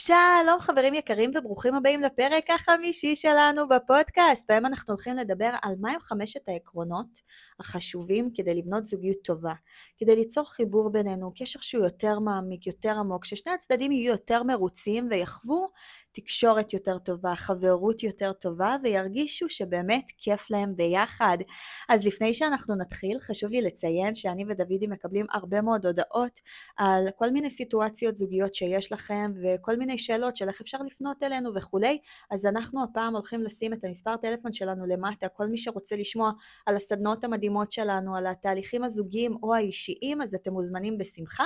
[0.00, 6.00] שלום חברים יקרים וברוכים הבאים לפרק החמישי שלנו בפודקאסט, בהם אנחנו הולכים לדבר על מהם
[6.00, 7.20] חמשת העקרונות
[7.60, 9.52] החשובים כדי לבנות זוגיות טובה,
[9.98, 15.08] כדי ליצור חיבור בינינו, קשר שהוא יותר מעמיק, יותר עמוק, ששני הצדדים יהיו יותר מרוצים
[15.10, 15.68] ויחוו
[16.20, 21.38] תקשורת יותר טובה, חברות יותר טובה, וירגישו שבאמת כיף להם ביחד.
[21.88, 26.40] אז לפני שאנחנו נתחיל, חשוב לי לציין שאני ודודי מקבלים הרבה מאוד הודעות
[26.76, 31.54] על כל מיני סיטואציות זוגיות שיש לכם, וכל מיני שאלות של איך אפשר לפנות אלינו
[31.54, 31.98] וכולי,
[32.30, 36.30] אז אנחנו הפעם הולכים לשים את המספר טלפון שלנו למטה, כל מי שרוצה לשמוע
[36.66, 41.44] על הסדנאות המדהימות שלנו, על התהליכים הזוגיים או האישיים, אז אתם מוזמנים בשמחה.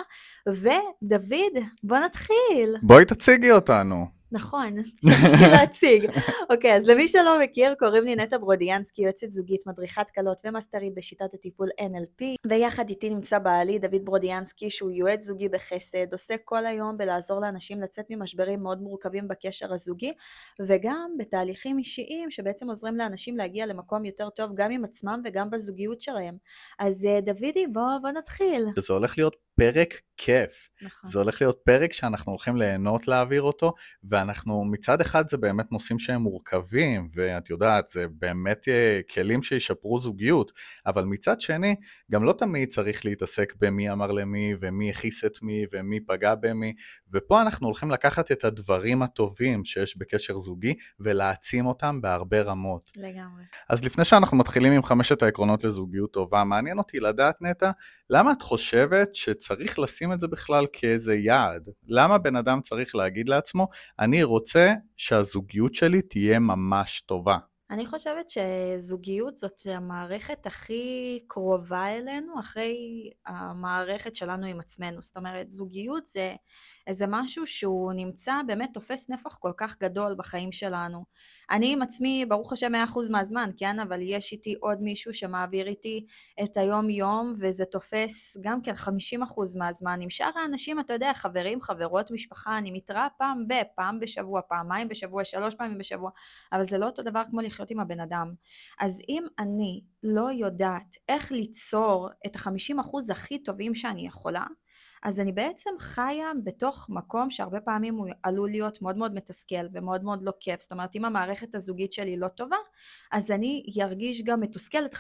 [0.48, 2.76] ודוד, בוא נתחיל.
[2.82, 4.21] בואי תציגי אותנו.
[4.32, 6.10] נכון, שכחתי להציג.
[6.50, 11.34] אוקיי, אז למי שלא מכיר, קוראים לי נטע ברודיאנסקי, יועצת זוגית, מדריכת קלות ומאסטרית בשיטת
[11.34, 16.96] הטיפול NLP, ויחד איתי נמצא בעלי דוד ברודיאנסקי, שהוא יועץ זוגי בחסד, עושה כל היום
[16.96, 20.12] בלעזור לאנשים לצאת ממשברים מאוד מורכבים בקשר הזוגי,
[20.60, 26.00] וגם בתהליכים אישיים שבעצם עוזרים לאנשים להגיע למקום יותר טוב גם עם עצמם וגם בזוגיות
[26.00, 26.36] שלהם.
[26.78, 28.64] אז אה, דודי, בוא, בוא נתחיל.
[28.78, 30.68] זה הולך להיות פרק כיף.
[30.82, 31.10] נכון.
[31.10, 35.98] זה הולך להיות פרק שאנחנו הולכים ליהנות להעביר אותו, ואנחנו מצד אחד זה באמת נושאים
[35.98, 40.52] שהם מורכבים, ואת יודעת, זה באמת אה, כלים שישפרו זוגיות,
[40.86, 41.76] אבל מצד שני,
[42.10, 46.74] גם לא תמיד צריך להתעסק במי אמר למי, ומי הכיס את מי, ומי פגע במי,
[47.12, 52.90] ופה אנחנו הולכים לקחת את הדברים הטובים שיש בקשר זוגי, ולהעצים אותם בהרבה רמות.
[52.96, 53.42] לגמרי.
[53.68, 57.70] אז לפני שאנחנו מתחילים עם חמשת העקרונות לזוגיות טובה, מעניין אותי לדעת, נטע,
[58.10, 61.68] למה את חושבת שצריך לשים את זה בכלל כאיזה יעד?
[61.86, 67.36] למה בן אדם צריך להגיד לעצמו, אני רוצה שהזוגיות שלי תהיה ממש טובה?
[67.70, 75.02] אני חושבת שזוגיות זאת המערכת הכי קרובה אלינו אחרי המערכת שלנו עם עצמנו.
[75.02, 76.34] זאת אומרת, זוגיות זה
[76.86, 81.04] איזה משהו שהוא נמצא, באמת תופס נפח כל כך גדול בחיים שלנו.
[81.50, 83.80] אני עם עצמי, ברוך השם, 100% מהזמן, כן?
[83.80, 86.06] אבל יש איתי עוד מישהו שמעביר איתי
[86.44, 88.88] את היום-יום, וזה תופס גם כן 50%
[89.58, 89.98] מהזמן.
[90.02, 94.88] עם שאר האנשים, אתה יודע, חברים, חברות, משפחה, אני מתראה פעם ב, פעם בשבוע, פעמיים
[94.88, 96.10] בשבוע, שלוש פעמים בשבוע,
[96.52, 98.34] אבל זה לא אותו דבר כמו לחיות עם הבן אדם.
[98.80, 104.44] אז אם אני לא יודעת איך ליצור את ה-50% הכי טובים שאני יכולה,
[105.02, 110.04] אז אני בעצם חיה בתוך מקום שהרבה פעמים הוא עלול להיות מאוד מאוד מתסכל ומאוד
[110.04, 110.60] מאוד לא כיף.
[110.60, 112.56] זאת אומרת, אם המערכת הזוגית שלי לא טובה,
[113.12, 114.98] אז אני ארגיש גם מתוסכלת 50%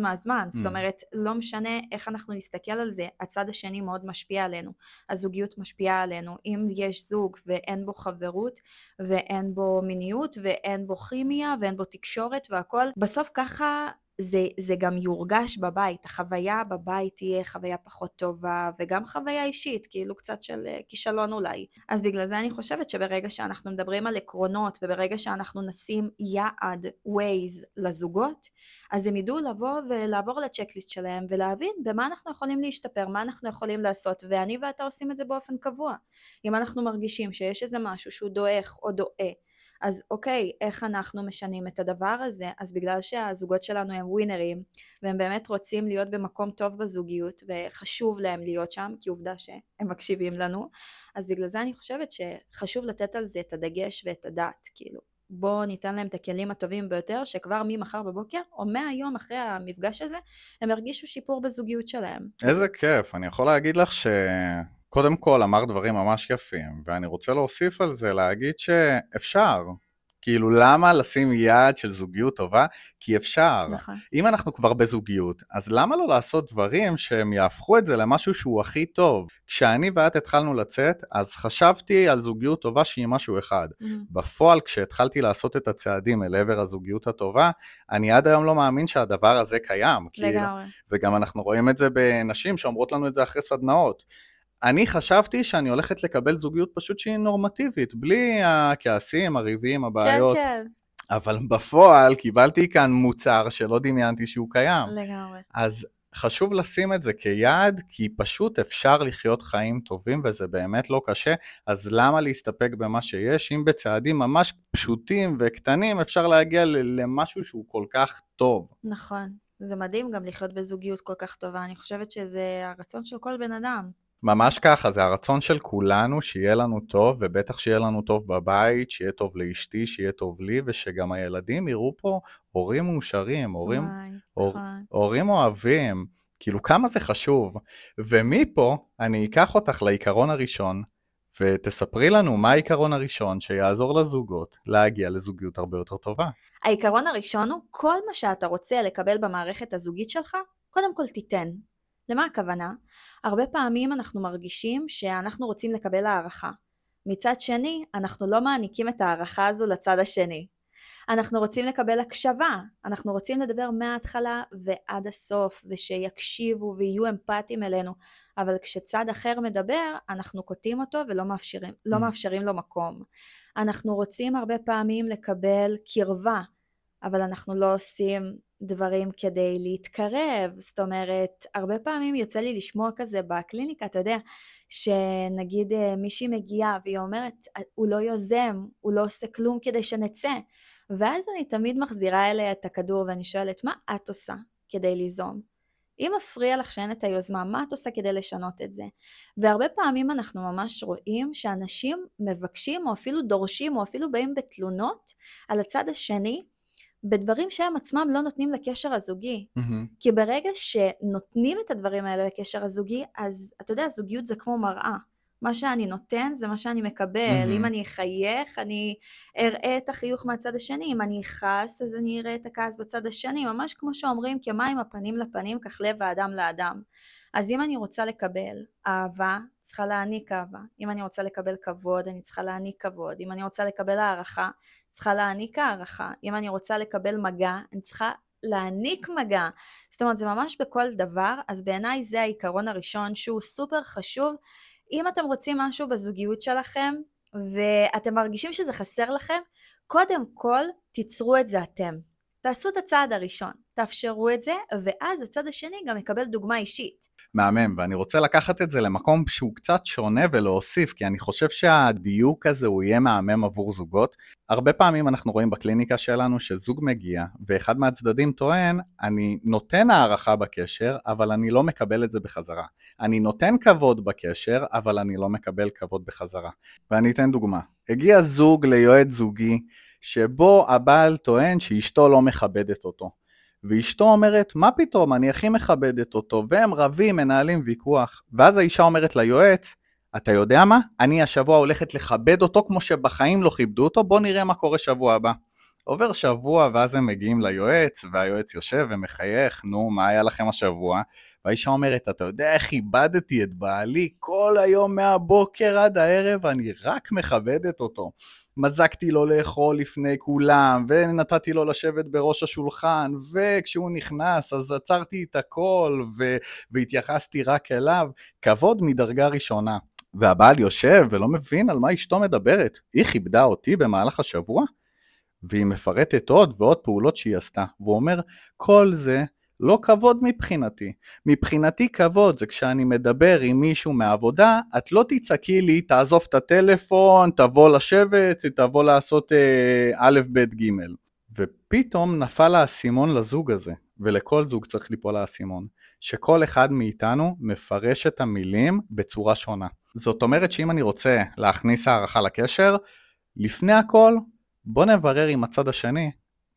[0.00, 0.48] מהזמן.
[0.50, 0.68] זאת mm.
[0.68, 4.72] אומרת, לא משנה איך אנחנו נסתכל על זה, הצד השני מאוד משפיע עלינו.
[5.10, 6.36] הזוגיות משפיעה עלינו.
[6.46, 8.60] אם יש זוג ואין בו חברות,
[8.98, 13.88] ואין בו מיניות, ואין בו כימיה, ואין בו תקשורת והכל, בסוף ככה
[14.20, 20.16] זה, זה גם יורגש בבית, החוויה בבית תהיה חוויה פחות טובה, וגם חוויה אישית, כאילו
[20.16, 21.66] קצת של אה, כישלון אולי.
[21.88, 27.64] אז בגלל זה אני חושבת שברגע שאנחנו מדברים על עקרונות, וברגע שאנחנו נשים יעד, ווייז,
[27.76, 28.46] לזוגות,
[28.92, 33.80] אז הם ידעו לבוא ולעבור לצ'קליסט שלהם, ולהבין במה אנחנו יכולים להשתפר, מה אנחנו יכולים
[33.80, 35.94] לעשות, ואני ואתה עושים את זה באופן קבוע.
[36.44, 39.30] אם אנחנו מרגישים שיש איזה משהו שהוא דועך או דועה,
[39.80, 42.50] אז אוקיי, איך אנחנו משנים את הדבר הזה?
[42.58, 44.62] אז בגלל שהזוגות שלנו הם ווינרים,
[45.02, 50.32] והם באמת רוצים להיות במקום טוב בזוגיות, וחשוב להם להיות שם, כי עובדה שהם מקשיבים
[50.32, 50.70] לנו,
[51.14, 55.00] אז בגלל זה אני חושבת שחשוב לתת על זה את הדגש ואת הדעת, כאילו.
[55.30, 60.16] בואו ניתן להם את הכלים הטובים ביותר, שכבר ממחר בבוקר, או מהיום אחרי המפגש הזה,
[60.62, 62.22] הם ירגישו שיפור בזוגיות שלהם.
[62.44, 64.06] איזה כיף, אני יכול להגיד לך ש...
[64.88, 69.62] קודם כל אמר דברים ממש יפים, ואני רוצה להוסיף על זה, להגיד שאפשר.
[70.22, 72.66] כאילו, למה לשים יעד של זוגיות טובה?
[73.00, 73.68] כי אפשר.
[73.70, 73.94] נכון.
[74.12, 78.60] אם אנחנו כבר בזוגיות, אז למה לא לעשות דברים שהם יהפכו את זה למשהו שהוא
[78.60, 79.28] הכי טוב?
[79.46, 83.68] כשאני ואת התחלנו לצאת, אז חשבתי על זוגיות טובה שהיא משהו אחד.
[83.70, 83.86] Mm-hmm.
[84.10, 87.50] בפועל, כשהתחלתי לעשות את הצעדים אל עבר הזוגיות הטובה,
[87.90, 90.08] אני עד היום לא מאמין שהדבר הזה קיים.
[90.12, 90.28] כאילו.
[90.28, 90.62] לגמרי.
[90.62, 94.04] כאילו, וגם אנחנו רואים את זה בנשים שאומרות לנו את זה אחרי סדנאות.
[94.62, 100.36] אני חשבתי שאני הולכת לקבל זוגיות פשוט שהיא נורמטיבית, בלי הכעסים, הריבים, הבעיות.
[100.36, 100.66] כן, כן.
[101.10, 104.88] אבל בפועל קיבלתי כאן מוצר שלא דמיינתי שהוא קיים.
[104.88, 105.40] לגמרי.
[105.54, 111.02] אז חשוב לשים את זה כיעד, כי פשוט אפשר לחיות חיים טובים וזה באמת לא
[111.06, 111.34] קשה,
[111.66, 117.84] אז למה להסתפק במה שיש, אם בצעדים ממש פשוטים וקטנים אפשר להגיע למשהו שהוא כל
[117.90, 118.72] כך טוב.
[118.84, 119.32] נכון.
[119.60, 123.52] זה מדהים גם לחיות בזוגיות כל כך טובה, אני חושבת שזה הרצון של כל בן
[123.52, 123.90] אדם.
[124.22, 129.12] ממש ככה, זה הרצון של כולנו שיהיה לנו טוב, ובטח שיהיה לנו טוב בבית, שיהיה
[129.12, 132.20] טוב לאשתי, שיהיה טוב לי, ושגם הילדים יראו פה
[132.50, 134.84] הורים מאושרים, הורים, וואי, הור, נכון.
[134.88, 136.06] הורים אוהבים,
[136.40, 137.56] כאילו כמה זה חשוב.
[137.98, 140.82] ומפה אני אקח אותך לעיקרון הראשון,
[141.40, 146.28] ותספרי לנו מה העיקרון הראשון שיעזור לזוגות להגיע לזוגיות הרבה יותר טובה.
[146.64, 150.36] העיקרון הראשון הוא, כל מה שאתה רוצה לקבל במערכת הזוגית שלך,
[150.70, 151.48] קודם כל תיתן.
[152.08, 152.72] למה הכוונה?
[153.24, 156.50] הרבה פעמים אנחנו מרגישים שאנחנו רוצים לקבל הערכה.
[157.06, 160.46] מצד שני, אנחנו לא מעניקים את ההערכה הזו לצד השני.
[161.08, 167.94] אנחנו רוצים לקבל הקשבה, אנחנו רוצים לדבר מההתחלה ועד הסוף, ושיקשיבו ויהיו אמפתיים אלינו,
[168.38, 172.00] אבל כשצד אחר מדבר, אנחנו קוטעים אותו ולא מאפשרים, לא mm.
[172.00, 173.02] מאפשרים לו מקום.
[173.56, 176.42] אנחנו רוצים הרבה פעמים לקבל קרבה,
[177.02, 183.22] אבל אנחנו לא עושים דברים כדי להתקרב, זאת אומרת, הרבה פעמים יוצא לי לשמוע כזה
[183.22, 184.16] בקליניקה, אתה יודע,
[184.68, 190.32] שנגיד אה, מישהי מגיעה והיא אומרת, הוא לא יוזם, הוא לא עושה כלום כדי שנצא,
[190.90, 194.34] ואז אני תמיד מחזירה אליה את הכדור ואני שואלת, מה את עושה
[194.68, 195.40] כדי ליזום?
[195.98, 198.84] אם מפריע לך שאין את היוזמה, מה את עושה כדי לשנות את זה?
[199.36, 205.10] והרבה פעמים אנחנו ממש רואים שאנשים מבקשים או אפילו דורשים או אפילו באים בתלונות
[205.48, 206.44] על הצד השני
[207.04, 209.46] בדברים שהם עצמם לא נותנים לקשר הזוגי.
[209.58, 209.86] Mm-hmm.
[210.00, 214.96] כי ברגע שנותנים את הדברים האלה לקשר הזוגי, אז אתה יודע, זוגיות זה כמו מראה.
[215.42, 217.44] מה שאני נותן זה מה שאני מקבל.
[217.44, 217.56] Mm-hmm.
[217.56, 218.94] אם אני אחייך, אני
[219.38, 220.84] אראה את החיוך מהצד השני.
[220.92, 223.44] אם אני אכעס, אז אני אראה את הכעס בצד השני.
[223.44, 226.82] ממש כמו שאומרים, כמים הפנים לפנים, כך לב האדם לאדם.
[227.34, 230.58] אז אם אני רוצה לקבל אהבה, צריכה להעניק אהבה.
[230.80, 233.16] אם אני רוצה לקבל כבוד, אני צריכה להעניק כבוד.
[233.20, 234.50] אם אני רוצה לקבל הערכה,
[234.90, 236.12] צריכה להעניק הערכה.
[236.24, 238.12] אם אני רוצה לקבל מגע, אני צריכה
[238.42, 239.48] להעניק מגע.
[239.90, 244.36] זאת אומרת, זה ממש בכל דבר, אז בעיניי זה העיקרון הראשון שהוא סופר חשוב.
[244.92, 246.94] אם אתם רוצים משהו בזוגיות שלכם,
[247.54, 249.40] ואתם מרגישים שזה חסר לכם,
[249.86, 251.94] קודם כל תיצרו את זה אתם.
[252.40, 254.54] תעשו את הצעד הראשון, תאפשרו את זה,
[254.84, 257.17] ואז הצד השני גם יקבל דוגמה אישית.
[257.34, 262.46] מהמם, ואני רוצה לקחת את זה למקום שהוא קצת שונה ולהוסיף, כי אני חושב שהדיוק
[262.46, 264.16] הזה הוא יהיה מהמם עבור זוגות.
[264.48, 270.96] הרבה פעמים אנחנו רואים בקליניקה שלנו שזוג מגיע, ואחד מהצדדים טוען, אני נותן הערכה בקשר,
[271.06, 272.64] אבל אני לא מקבל את זה בחזרה.
[273.00, 276.50] אני נותן כבוד בקשר, אבל אני לא מקבל כבוד בחזרה.
[276.90, 277.60] ואני אתן דוגמה.
[277.88, 279.60] הגיע זוג ליועץ זוגי,
[280.00, 283.10] שבו הבעל טוען שאשתו לא מכבדת אותו.
[283.64, 288.22] ואשתו אומרת, מה פתאום, אני הכי מכבדת אותו, והם רבים, מנהלים ויכוח.
[288.32, 289.74] ואז האישה אומרת ליועץ,
[290.16, 290.80] אתה יודע מה?
[291.00, 295.14] אני השבוע הולכת לכבד אותו כמו שבחיים לא כיבדו אותו, בוא נראה מה קורה שבוע
[295.14, 295.32] הבא.
[295.84, 301.02] עובר שבוע ואז הם מגיעים ליועץ, והיועץ יושב ומחייך, נו, מה היה לכם השבוע?
[301.44, 307.12] והאישה אומרת, אתה יודע איך איבדתי את בעלי כל היום מהבוקר עד הערב, אני רק
[307.12, 308.10] מכבדת אותו.
[308.58, 315.36] מזגתי לו לאכול לפני כולם, ונתתי לו לשבת בראש השולחן, וכשהוא נכנס אז עצרתי את
[315.36, 316.36] הכל, ו-
[316.70, 318.10] והתייחסתי רק אליו.
[318.42, 319.78] כבוד מדרגה ראשונה.
[320.14, 322.78] והבעל יושב ולא מבין על מה אשתו מדברת.
[322.94, 324.64] היא כיבדה אותי במהלך השבוע?
[325.42, 327.64] והיא מפרטת עוד ועוד פעולות שהיא עשתה.
[327.80, 328.20] והוא אומר,
[328.56, 329.24] כל זה
[329.60, 330.92] לא כבוד מבחינתי.
[331.26, 337.30] מבחינתי כבוד זה כשאני מדבר עם מישהו מהעבודה, את לא תצעקי לי, תעזוב את הטלפון,
[337.30, 340.70] תבוא לשבת, תבוא לעשות אה, א', ב', ג'.
[341.38, 345.66] ופתאום נפל האסימון לזוג הזה, ולכל זוג צריך ליפול האסימון,
[346.00, 349.66] שכל אחד מאיתנו מפרש את המילים בצורה שונה.
[349.94, 352.76] זאת אומרת שאם אני רוצה להכניס הערכה לקשר,
[353.36, 354.16] לפני הכל,
[354.64, 356.10] בוא נברר עם הצד השני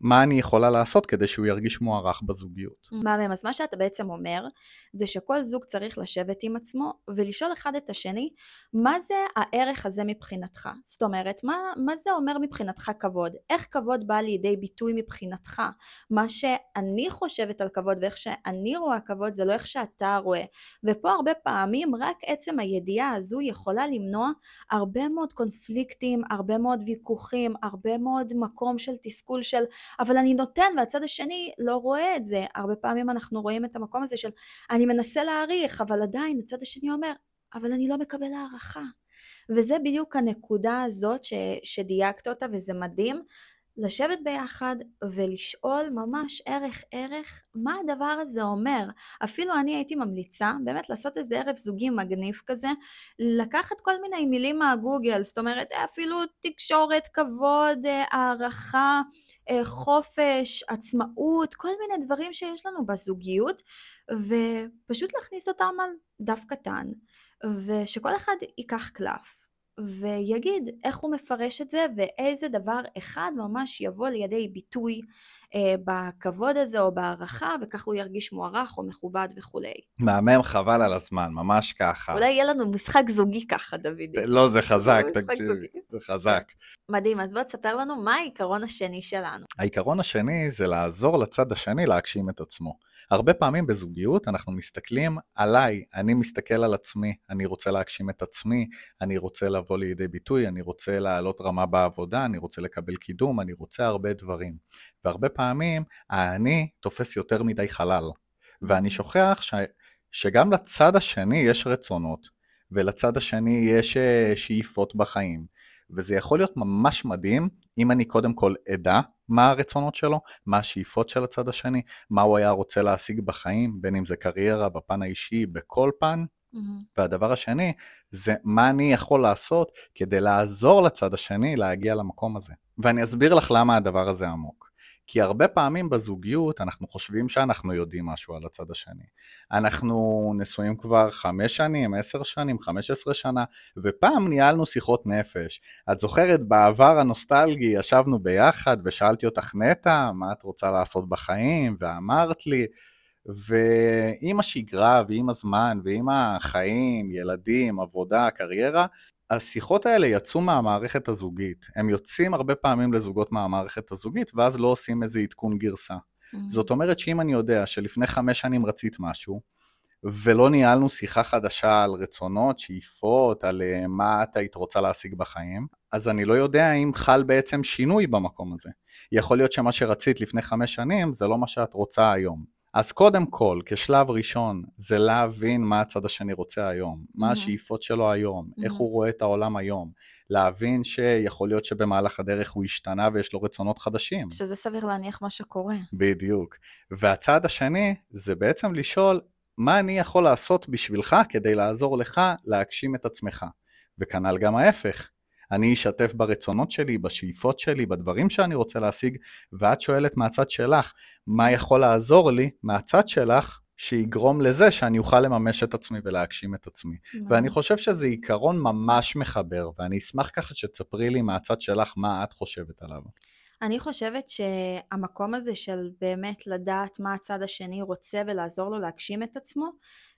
[0.04, 2.88] מה אני יכולה לעשות כדי שהוא ירגיש מוערך בזוגיות.
[2.92, 4.46] מהמם, אז מה שאתה בעצם אומר,
[4.94, 8.30] זה שכל זוג צריך לשבת עם עצמו ולשאול אחד את השני,
[8.74, 10.70] מה זה הערך הזה מבחינתך?
[10.86, 13.36] זאת אומרת, מה, מה זה אומר מבחינתך כבוד?
[13.50, 15.62] איך כבוד בא לידי ביטוי מבחינתך?
[16.10, 20.44] מה שאני חושבת על כבוד ואיך שאני רואה כבוד זה לא איך שאתה רואה.
[20.84, 24.32] ופה הרבה פעמים רק עצם הידיעה הזו יכולה למנוע
[24.72, 29.64] הרבה מאוד קונפליקטים, הרבה מאוד ויכוחים, הרבה מאוד מקום של תסכול של
[30.00, 32.46] אבל אני נותן והצד השני לא רואה את זה.
[32.56, 34.30] הרבה פעמים אנחנו רואים את המקום הזה של
[34.70, 37.12] אני מנסה להעריך, אבל עדיין הצד השני אומר,
[37.54, 38.84] אבל אני לא מקבל הערכה.
[39.50, 41.34] וזה בדיוק הנקודה הזאת ש,
[41.64, 43.22] שדייקת אותה וזה מדהים.
[43.78, 44.76] לשבת ביחד
[45.16, 48.86] ולשאול ממש ערך ערך מה הדבר הזה אומר.
[49.24, 52.68] אפילו אני הייתי ממליצה באמת לעשות איזה ערב זוגי מגניב כזה,
[53.20, 59.02] לקחת כל מיני מילים מהגוגל, זאת אומרת אפילו תקשורת, כבוד, אה, הערכה,
[59.50, 63.62] אה, חופש, עצמאות, כל מיני דברים שיש לנו בזוגיות,
[64.12, 65.90] ופשוט להכניס אותם על
[66.22, 66.88] דף קטן,
[67.66, 69.41] ושכל אחד ייקח קלף.
[69.86, 75.02] ויגיד איך הוא מפרש את זה ואיזה דבר אחד ממש יבוא לידי ביטוי
[75.56, 79.74] אה, בכבוד הזה או בהערכה, וכך הוא ירגיש מוערך או מכובד וכולי.
[80.00, 82.14] מהמם, חבל על הזמן, ממש ככה.
[82.14, 84.08] אולי יהיה לנו משחק זוגי ככה, דודי.
[84.26, 86.44] לא, זה חזק, תקשיבי, זה חזק.
[86.90, 89.46] מדהים, אז בוא תספר לנו מה העיקרון השני שלנו.
[89.60, 92.78] העיקרון השני זה לעזור לצד השני להגשים את עצמו.
[93.12, 98.68] הרבה פעמים בזוגיות אנחנו מסתכלים עליי, אני מסתכל על עצמי, אני רוצה להגשים את עצמי,
[99.02, 103.54] אני רוצה לבוא לידי ביטוי, אני רוצה לעלות רמה בעבודה, אני רוצה לקבל קידום, אני
[103.54, 104.58] רוצה הרבה דברים.
[105.06, 108.04] והרבה פעמים האני תופס יותר מדי חלל,
[108.62, 109.54] ואני שוכח ש...
[110.12, 112.28] שגם לצד השני יש רצונות,
[112.72, 115.46] ולצד השני יש אה, שאיפות בחיים.
[115.90, 121.10] וזה יכול להיות ממש מדהים אם אני קודם כל אדע מה הרצונות שלו, מה השאיפות
[121.10, 125.46] של הצד השני, מה הוא היה רוצה להשיג בחיים, בין אם זה קריירה, בפן האישי,
[125.46, 126.26] בכל פן.
[126.56, 126.58] Mm-hmm.
[126.98, 127.74] והדבר השני
[128.12, 132.54] זה מה אני יכול לעשות כדי לעזור לצד השני להגיע למקום הזה.
[132.78, 134.71] ואני אסביר לך למה הדבר הזה עמוק.
[135.12, 139.04] כי הרבה פעמים בזוגיות אנחנו חושבים שאנחנו יודעים משהו על הצד השני.
[139.52, 143.44] אנחנו נשואים כבר חמש שנים, עשר שנים, חמש עשרה שנה,
[143.84, 145.62] ופעם ניהלנו שיחות נפש.
[145.92, 151.76] את זוכרת, בעבר הנוסטלגי ישבנו ביחד ושאלתי אותך, נטע, מה את רוצה לעשות בחיים?
[151.80, 152.66] ואמרת לי,
[153.26, 158.86] ועם השגרה ועם הזמן ועם החיים, ילדים, עבודה, קריירה,
[159.32, 161.66] השיחות האלה יצאו מהמערכת הזוגית.
[161.76, 165.94] הם יוצאים הרבה פעמים לזוגות מהמערכת הזוגית, ואז לא עושים איזה עדכון גרסה.
[165.94, 166.38] Mm-hmm.
[166.48, 169.42] זאת אומרת שאם אני יודע שלפני חמש שנים רצית משהו,
[170.04, 175.68] ולא ניהלנו שיחה חדשה על רצונות, שאיפות, על אה, מה את היית רוצה להשיג בחיים,
[175.92, 178.70] אז אני לא יודע אם חל בעצם שינוי במקום הזה.
[179.12, 182.61] יכול להיות שמה שרצית לפני חמש שנים זה לא מה שאת רוצה היום.
[182.74, 187.32] אז קודם כל, כשלב ראשון, זה להבין מה הצד השני רוצה היום, מה mm-hmm.
[187.32, 188.64] השאיפות שלו היום, mm-hmm.
[188.64, 189.92] איך הוא רואה את העולם היום,
[190.30, 194.32] להבין שיכול להיות שבמהלך הדרך הוא השתנה ויש לו רצונות חדשים.
[194.32, 195.76] שזה סביר להניח מה שקורה.
[195.94, 196.56] בדיוק.
[196.92, 199.22] והצעד השני, זה בעצם לשאול,
[199.58, 203.46] מה אני יכול לעשות בשבילך כדי לעזור לך להגשים את עצמך?
[204.00, 205.10] וכנ"ל גם ההפך.
[205.52, 209.18] אני אשתף ברצונות שלי, בשאיפות שלי, בדברים שאני רוצה להשיג,
[209.54, 210.92] ואת שואלת מהצד שלך,
[211.28, 216.68] מה יכול לעזור לי מהצד שלך שיגרום לזה שאני אוכל לממש את עצמי ולהגשים את
[216.68, 216.96] עצמי.
[217.30, 222.34] ואני חושב שזה עיקרון ממש מחבר, ואני אשמח ככה שתספרי לי מהצד שלך מה את
[222.34, 223.02] חושבת עליו.
[223.62, 229.38] אני חושבת שהמקום הזה של באמת לדעת מה הצד השני רוצה ולעזור לו להגשים את
[229.38, 229.70] עצמו,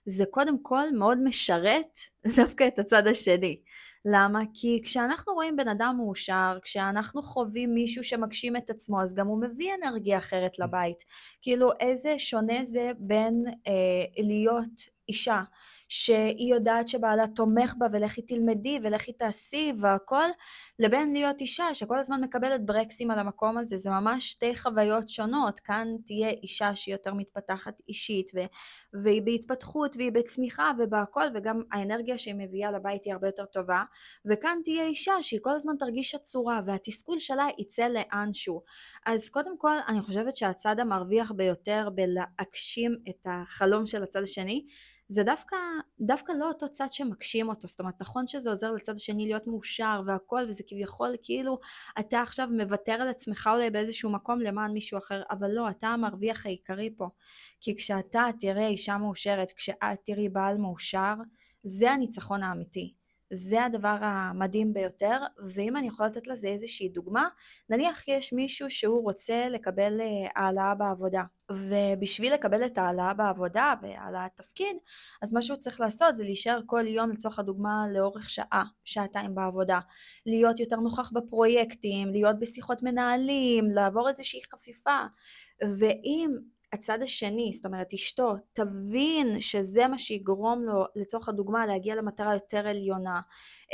[0.06, 1.98] זה קודם כל מאוד משרת
[2.36, 3.60] דווקא את הצד השני.
[4.04, 4.40] למה?
[4.54, 9.40] כי כשאנחנו רואים בן אדם מאושר, כשאנחנו חווים מישהו שמגשים את עצמו, אז גם הוא
[9.40, 11.04] מביא אנרגיה אחרת לבית.
[11.42, 15.42] כאילו, איזה שונה זה בין אה, להיות אישה
[15.88, 20.24] שהיא יודעת שבעלה תומך בה ולכי תלמדי ולכי תעשי והכל,
[20.78, 25.60] לבין להיות אישה שכל הזמן מקבלת ברקסים על המקום הזה, זה ממש שתי חוויות שונות,
[25.60, 28.46] כאן תהיה אישה שהיא יותר מתפתחת אישית ו-
[29.02, 33.82] והיא בהתפתחות והיא בצמיחה ובהכל וגם האנרגיה שהיא מביאה לבית היא הרבה יותר טובה,
[34.24, 38.62] וכאן תהיה אישה שהיא כל הזמן תרגיש עצורה והתסכול שלה יצא לאנשהו.
[39.06, 44.66] אז קודם כל אני חושבת שהצד המרוויח ביותר בלהגשים את החלום של הצד השני
[45.08, 45.56] זה דווקא,
[46.00, 50.02] דווקא לא אותו צד שמגשים אותו, זאת אומרת נכון שזה עוזר לצד השני להיות מאושר
[50.06, 51.58] והכל וזה כביכול כאילו
[52.00, 56.46] אתה עכשיו מוותר על עצמך אולי באיזשהו מקום למען מישהו אחר, אבל לא, אתה המרוויח
[56.46, 57.08] העיקרי פה,
[57.60, 61.14] כי כשאתה תראה אישה מאושרת, כשאת תראי בעל מאושר,
[61.64, 62.94] זה הניצחון האמיתי.
[63.32, 65.18] זה הדבר המדהים ביותר,
[65.54, 67.28] ואם אני יכולה לתת לזה איזושהי דוגמה,
[67.70, 74.30] נניח יש מישהו שהוא רוצה לקבל אה, העלאה בעבודה, ובשביל לקבל את ההעלאה בעבודה והעלאת
[74.34, 74.76] תפקיד,
[75.22, 79.80] אז מה שהוא צריך לעשות זה להישאר כל יום לצורך הדוגמה לאורך שעה, שעתיים בעבודה,
[80.26, 85.00] להיות יותר נוכח בפרויקטים, להיות בשיחות מנהלים, לעבור איזושהי חפיפה,
[85.78, 86.30] ואם
[86.74, 92.68] הצד השני, זאת אומרת אשתו, תבין שזה מה שיגרום לו לצורך הדוגמה להגיע למטרה יותר
[92.68, 93.20] עליונה,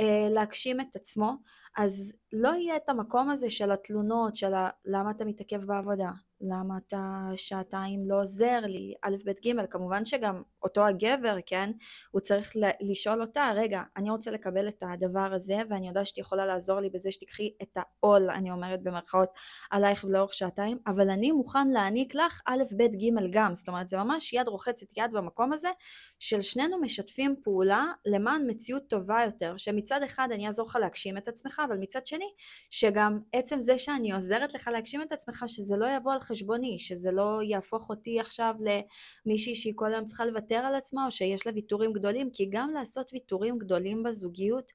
[0.00, 1.33] אה, להגשים את עצמו,
[1.76, 4.52] אז לא יהיה את המקום הזה של התלונות, של
[4.84, 6.10] למה אתה מתעכב בעבודה,
[6.40, 11.70] למה אתה שעתיים לא עוזר לי, א', ב', ג', כמובן שגם אותו הגבר, כן,
[12.10, 16.46] הוא צריך לשאול אותה, רגע, אני רוצה לקבל את הדבר הזה, ואני יודעת שאת יכולה
[16.46, 19.28] לעזור לי בזה שתיקחי את העול, אני אומרת במרכאות,
[19.70, 23.96] עלייך לאורך שעתיים, אבל אני מוכן להעניק לך א', ב', ג' גם, זאת אומרת, זה
[23.96, 25.68] ממש יד רוחצת יד במקום הזה,
[26.18, 31.28] של שנינו משתפים פעולה למען מציאות טובה יותר, שמצד אחד אני אעזור לך להגשים את
[31.61, 32.33] עצמך, אבל מצד שני,
[32.71, 37.12] שגם עצם זה שאני עוזרת לך להגשים את עצמך, שזה לא יבוא על חשבוני, שזה
[37.12, 38.55] לא יהפוך אותי עכשיו
[39.26, 42.71] למישהי שהיא כל היום צריכה לוותר על עצמה, או שיש לה ויתורים גדולים, כי גם
[42.71, 44.73] לעשות ויתורים גדולים בזוגיות,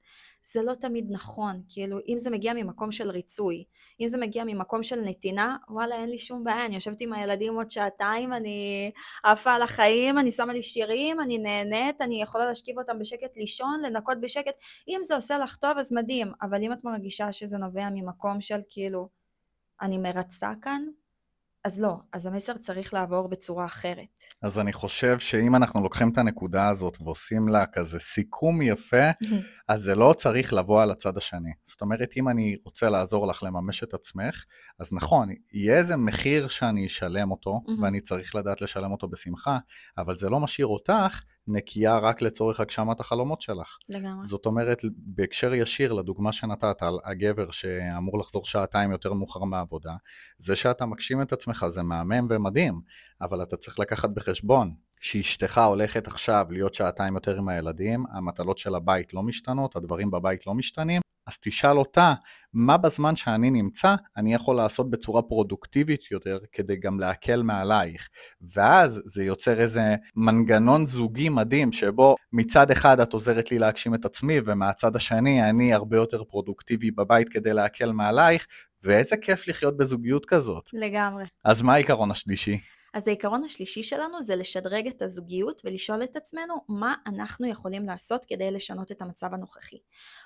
[0.52, 1.62] זה לא תמיד נכון.
[1.68, 3.64] כאילו, אם זה מגיע ממקום של ריצוי,
[4.00, 7.54] אם זה מגיע ממקום של נתינה, וואלה, אין לי שום בעיה, אני יושבת עם הילדים
[7.54, 8.90] עוד שעתיים, אני
[9.24, 13.80] עפה על החיים, אני שמה לי שירים, אני נהנית, אני יכולה להשכיב אותם בשקט לישון,
[13.82, 14.54] לנקות בשקט.
[14.88, 18.60] אם זה עושה לך טוב, אז מדהים, אבל אם את מרגישה שזה נובע ממקום של
[18.68, 19.08] כאילו,
[19.82, 20.82] אני מרצה כאן,
[21.66, 24.22] אז לא, אז המסר צריך לעבור בצורה אחרת.
[24.42, 29.10] אז אני חושב שאם אנחנו לוקחים את הנקודה הזאת ועושים לה כזה סיכום יפה,
[29.68, 31.52] אז זה לא צריך לבוא על הצד השני.
[31.64, 34.44] זאת אומרת, אם אני רוצה לעזור לך לממש את עצמך,
[34.78, 39.58] אז נכון, יהיה איזה מחיר שאני אשלם אותו, ואני צריך לדעת לשלם אותו בשמחה,
[39.98, 43.78] אבל זה לא משאיר אותך נקייה רק לצורך הגשמת החלומות שלך.
[43.88, 44.24] לגמרי.
[44.24, 49.94] זאת אומרת, בהקשר ישיר לדוגמה שנתת על הגבר שאמור לחזור שעתיים יותר מאוחר מהעבודה,
[50.38, 52.80] זה שאתה מגשים את עצמך זה מהמם ומדהים,
[53.20, 58.74] אבל אתה צריך לקחת בחשבון שאשתך הולכת עכשיו להיות שעתיים יותר עם הילדים, המטלות של
[58.74, 62.14] הבית לא משתנות, הדברים בבית לא משתנים, אז תשאל אותה,
[62.52, 68.08] מה בזמן שאני נמצא אני יכול לעשות בצורה פרודוקטיבית יותר כדי גם להקל מעלייך.
[68.40, 74.04] ואז זה יוצר איזה מנגנון זוגי מדהים שבו מצד אחד את עוזרת לי להגשים את
[74.04, 78.46] עצמי ומהצד השני אני הרבה יותר פרודוקטיבי בבית כדי להקל מעלייך,
[78.84, 80.70] ואיזה כיף לחיות בזוגיות כזאת.
[80.72, 81.24] לגמרי.
[81.44, 82.60] אז מה העיקרון השלישי?
[82.94, 88.24] אז העיקרון השלישי שלנו זה לשדרג את הזוגיות ולשאול את עצמנו מה אנחנו יכולים לעשות
[88.24, 89.78] כדי לשנות את המצב הנוכחי.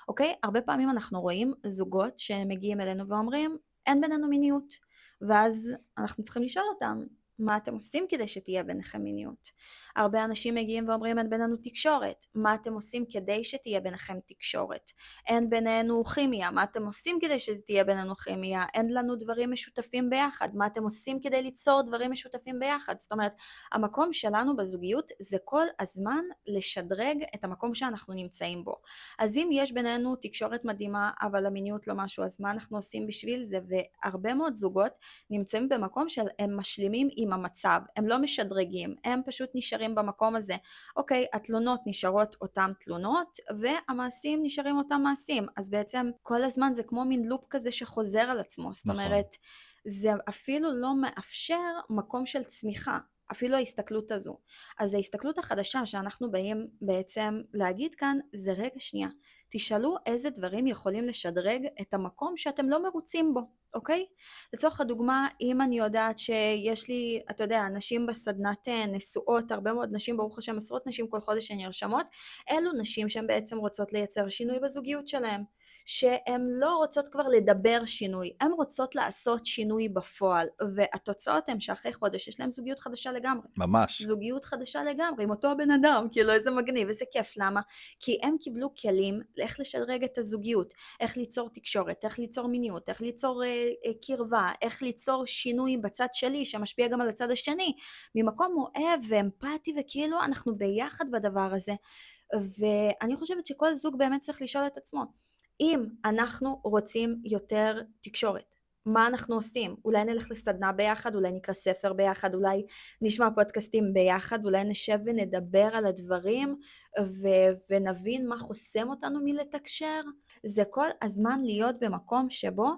[0.07, 0.35] אוקיי?
[0.43, 4.75] הרבה פעמים אנחנו רואים זוגות שמגיעים אלינו ואומרים, אין בינינו מיניות.
[5.21, 7.03] ואז אנחנו צריכים לשאול אותם,
[7.39, 9.51] מה אתם עושים כדי שתהיה ביניכם מיניות?
[9.95, 14.91] הרבה אנשים מגיעים ואומרים אין בינינו תקשורת, מה אתם עושים כדי שתהיה ביניכם תקשורת?
[15.27, 18.65] אין בינינו כימיה, מה אתם עושים כדי שתהיה בינינו כימיה?
[18.73, 22.99] אין לנו דברים משותפים ביחד, מה אתם עושים כדי ליצור דברים משותפים ביחד?
[22.99, 23.33] זאת אומרת,
[23.71, 28.75] המקום שלנו בזוגיות זה כל הזמן לשדרג את המקום שאנחנו נמצאים בו.
[29.19, 33.43] אז אם יש בינינו תקשורת מדהימה אבל המיניות לא משהו, אז מה אנחנו עושים בשביל
[33.43, 33.59] זה?
[33.67, 34.91] והרבה מאוד זוגות
[35.29, 40.55] נמצאים במקום שהם משלימים עם המצב, הם לא משדרגים, הם פשוט נשארים נשארים במקום הזה.
[40.95, 45.47] אוקיי, התלונות נשארות אותן תלונות, והמעשים נשארים אותם מעשים.
[45.57, 48.73] אז בעצם כל הזמן זה כמו מין לופ כזה שחוזר על עצמו.
[48.73, 48.99] זאת נכון.
[49.05, 49.35] אומרת,
[49.87, 52.97] זה אפילו לא מאפשר מקום של צמיחה.
[53.31, 54.37] אפילו ההסתכלות הזו.
[54.79, 59.07] אז ההסתכלות החדשה שאנחנו באים בעצם להגיד כאן זה רגע שנייה,
[59.51, 63.41] תשאלו איזה דברים יכולים לשדרג את המקום שאתם לא מרוצים בו,
[63.73, 64.05] אוקיי?
[64.53, 69.89] לצורך הדוגמה, אם אני יודעת שיש לי, אתה יודע, נשים בסדנת אה, נשואות, הרבה מאוד
[69.91, 72.05] נשים, ברוך השם, עשרות נשים כל חודש שנרשמות,
[72.51, 75.43] אלו נשים שהן בעצם רוצות לייצר שינוי בזוגיות שלהן.
[75.91, 82.27] שהן לא רוצות כבר לדבר שינוי, הן רוצות לעשות שינוי בפועל, והתוצאות הן שאחרי חודש
[82.27, 83.47] יש להן זוגיות חדשה לגמרי.
[83.57, 84.01] ממש.
[84.01, 87.61] זוגיות חדשה לגמרי, עם אותו הבן אדם, כאילו איזה מגניב, איזה כיף, למה?
[87.99, 93.01] כי הם קיבלו כלים לאיך לשדרג את הזוגיות, איך ליצור תקשורת, איך ליצור מיניות, איך
[93.01, 93.47] ליצור אה,
[93.85, 97.73] אה, קרבה, איך ליצור שינוי בצד שלי שמשפיע גם על הצד השני,
[98.15, 101.73] ממקום אוהב ואמפתי וכאילו אנחנו ביחד בדבר הזה.
[102.59, 105.03] ואני חושבת שכל זוג באמת צריך לשאול את עצמו,
[105.61, 109.75] אם אנחנו רוצים יותר תקשורת, מה אנחנו עושים?
[109.85, 112.65] אולי נלך לסדנה ביחד, אולי נקרא ספר ביחד, אולי
[113.01, 116.55] נשמע פודקאסטים ביחד, אולי נשב ונדבר על הדברים
[116.99, 120.01] ו- ונבין מה חוסם אותנו מלתקשר.
[120.45, 122.69] זה כל הזמן להיות במקום שבו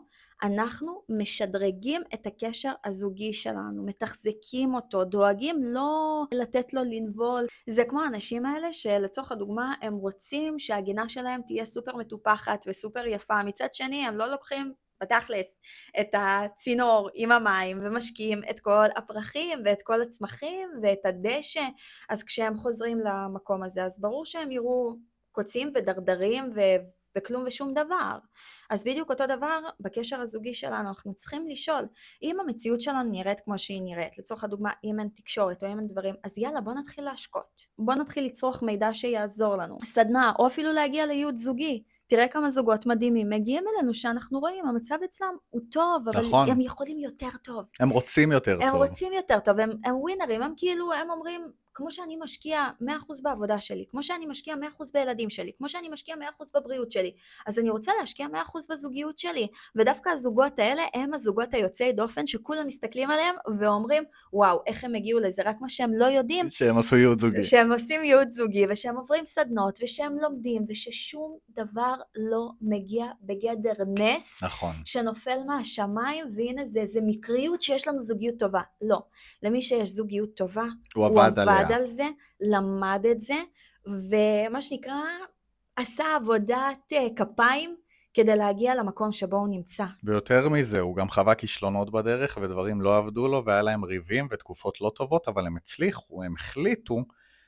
[0.44, 7.46] אנחנו משדרגים את הקשר הזוגי שלנו, מתחזקים אותו, דואגים לא לתת לו לנבול.
[7.70, 13.44] זה כמו האנשים האלה שלצורך הדוגמה הם רוצים שהגינה שלהם תהיה סופר מטופחת וסופר יפה,
[13.44, 15.60] מצד שני הם לא לוקחים בתכלס
[16.00, 21.68] את הצינור עם המים ומשקיעים את כל הפרחים ואת כל הצמחים ואת הדשא,
[22.10, 24.96] אז כשהם חוזרים למקום הזה אז ברור שהם יראו
[25.32, 26.60] קוצים ודרדרים ו...
[27.18, 28.18] וכלום ושום דבר.
[28.70, 31.84] אז בדיוק אותו דבר בקשר הזוגי שלנו, אנחנו צריכים לשאול,
[32.24, 35.88] אם המציאות שלנו נראית כמו שהיא נראית, לצורך הדוגמה, אם אין תקשורת או אם אין
[35.88, 37.62] דברים, אז יאללה בוא נתחיל להשקות.
[37.80, 39.78] בוא נתחיל לצרוך מידע שיעזור לנו.
[39.84, 41.84] סדנה, או אפילו להגיע לייעוד זוגי.
[42.08, 46.50] תראה כמה זוגות מדהימים מגיעים אלינו שאנחנו רואים, המצב אצלם הוא טוב, אבל נכון.
[46.50, 47.66] הם יכולים יותר טוב.
[47.80, 48.70] הם רוצים יותר הם טוב.
[48.70, 51.42] הם רוצים יותר טוב, הם, הם ווינרים, הם כאילו, הם אומרים,
[51.74, 52.86] כמו שאני משקיע 100%
[53.24, 57.12] בעבודה שלי, כמו שאני משקיע 100% בילדים שלי, כמו שאני משקיע 100% בבריאות שלי,
[57.48, 58.36] אז אני רוצה להשקיע 100%
[58.70, 59.48] בזוגיות שלי.
[59.76, 65.20] ודווקא הזוגות האלה הם הזוגות היוצאי דופן שכולם מסתכלים עליהם ואומרים, וואו, איך הם הגיעו
[65.20, 66.50] לזה, רק מה שהם לא יודעים.
[66.50, 67.44] שהם עשו ייעוד זוגי.
[67.44, 74.44] שהם עושים ייעוד זוגי, ושהם עוברים סדנות, ושהם לומדים, וששום דבר לא מגיע בגדר נס.
[74.44, 74.74] נכון.
[74.86, 78.62] שנופל מהשמיים, והנה זה, זה מקריות שיש לנו זוגיות טובה.
[78.82, 79.02] לא.
[79.44, 81.76] למי שיש זוגיות טובה, הוא הוא עבד עבד.
[81.76, 82.08] על זה,
[82.42, 83.42] למד את זה,
[83.86, 85.02] ומה שנקרא,
[85.76, 87.76] עשה עבודת אה, כפיים
[88.14, 89.86] כדי להגיע למקום שבו הוא נמצא.
[90.04, 94.82] ויותר מזה, הוא גם חווה כישלונות בדרך ודברים לא עבדו לו והיה להם ריבים ותקופות
[94.82, 97.04] לא טובות, אבל הם הצליחו, הם החליטו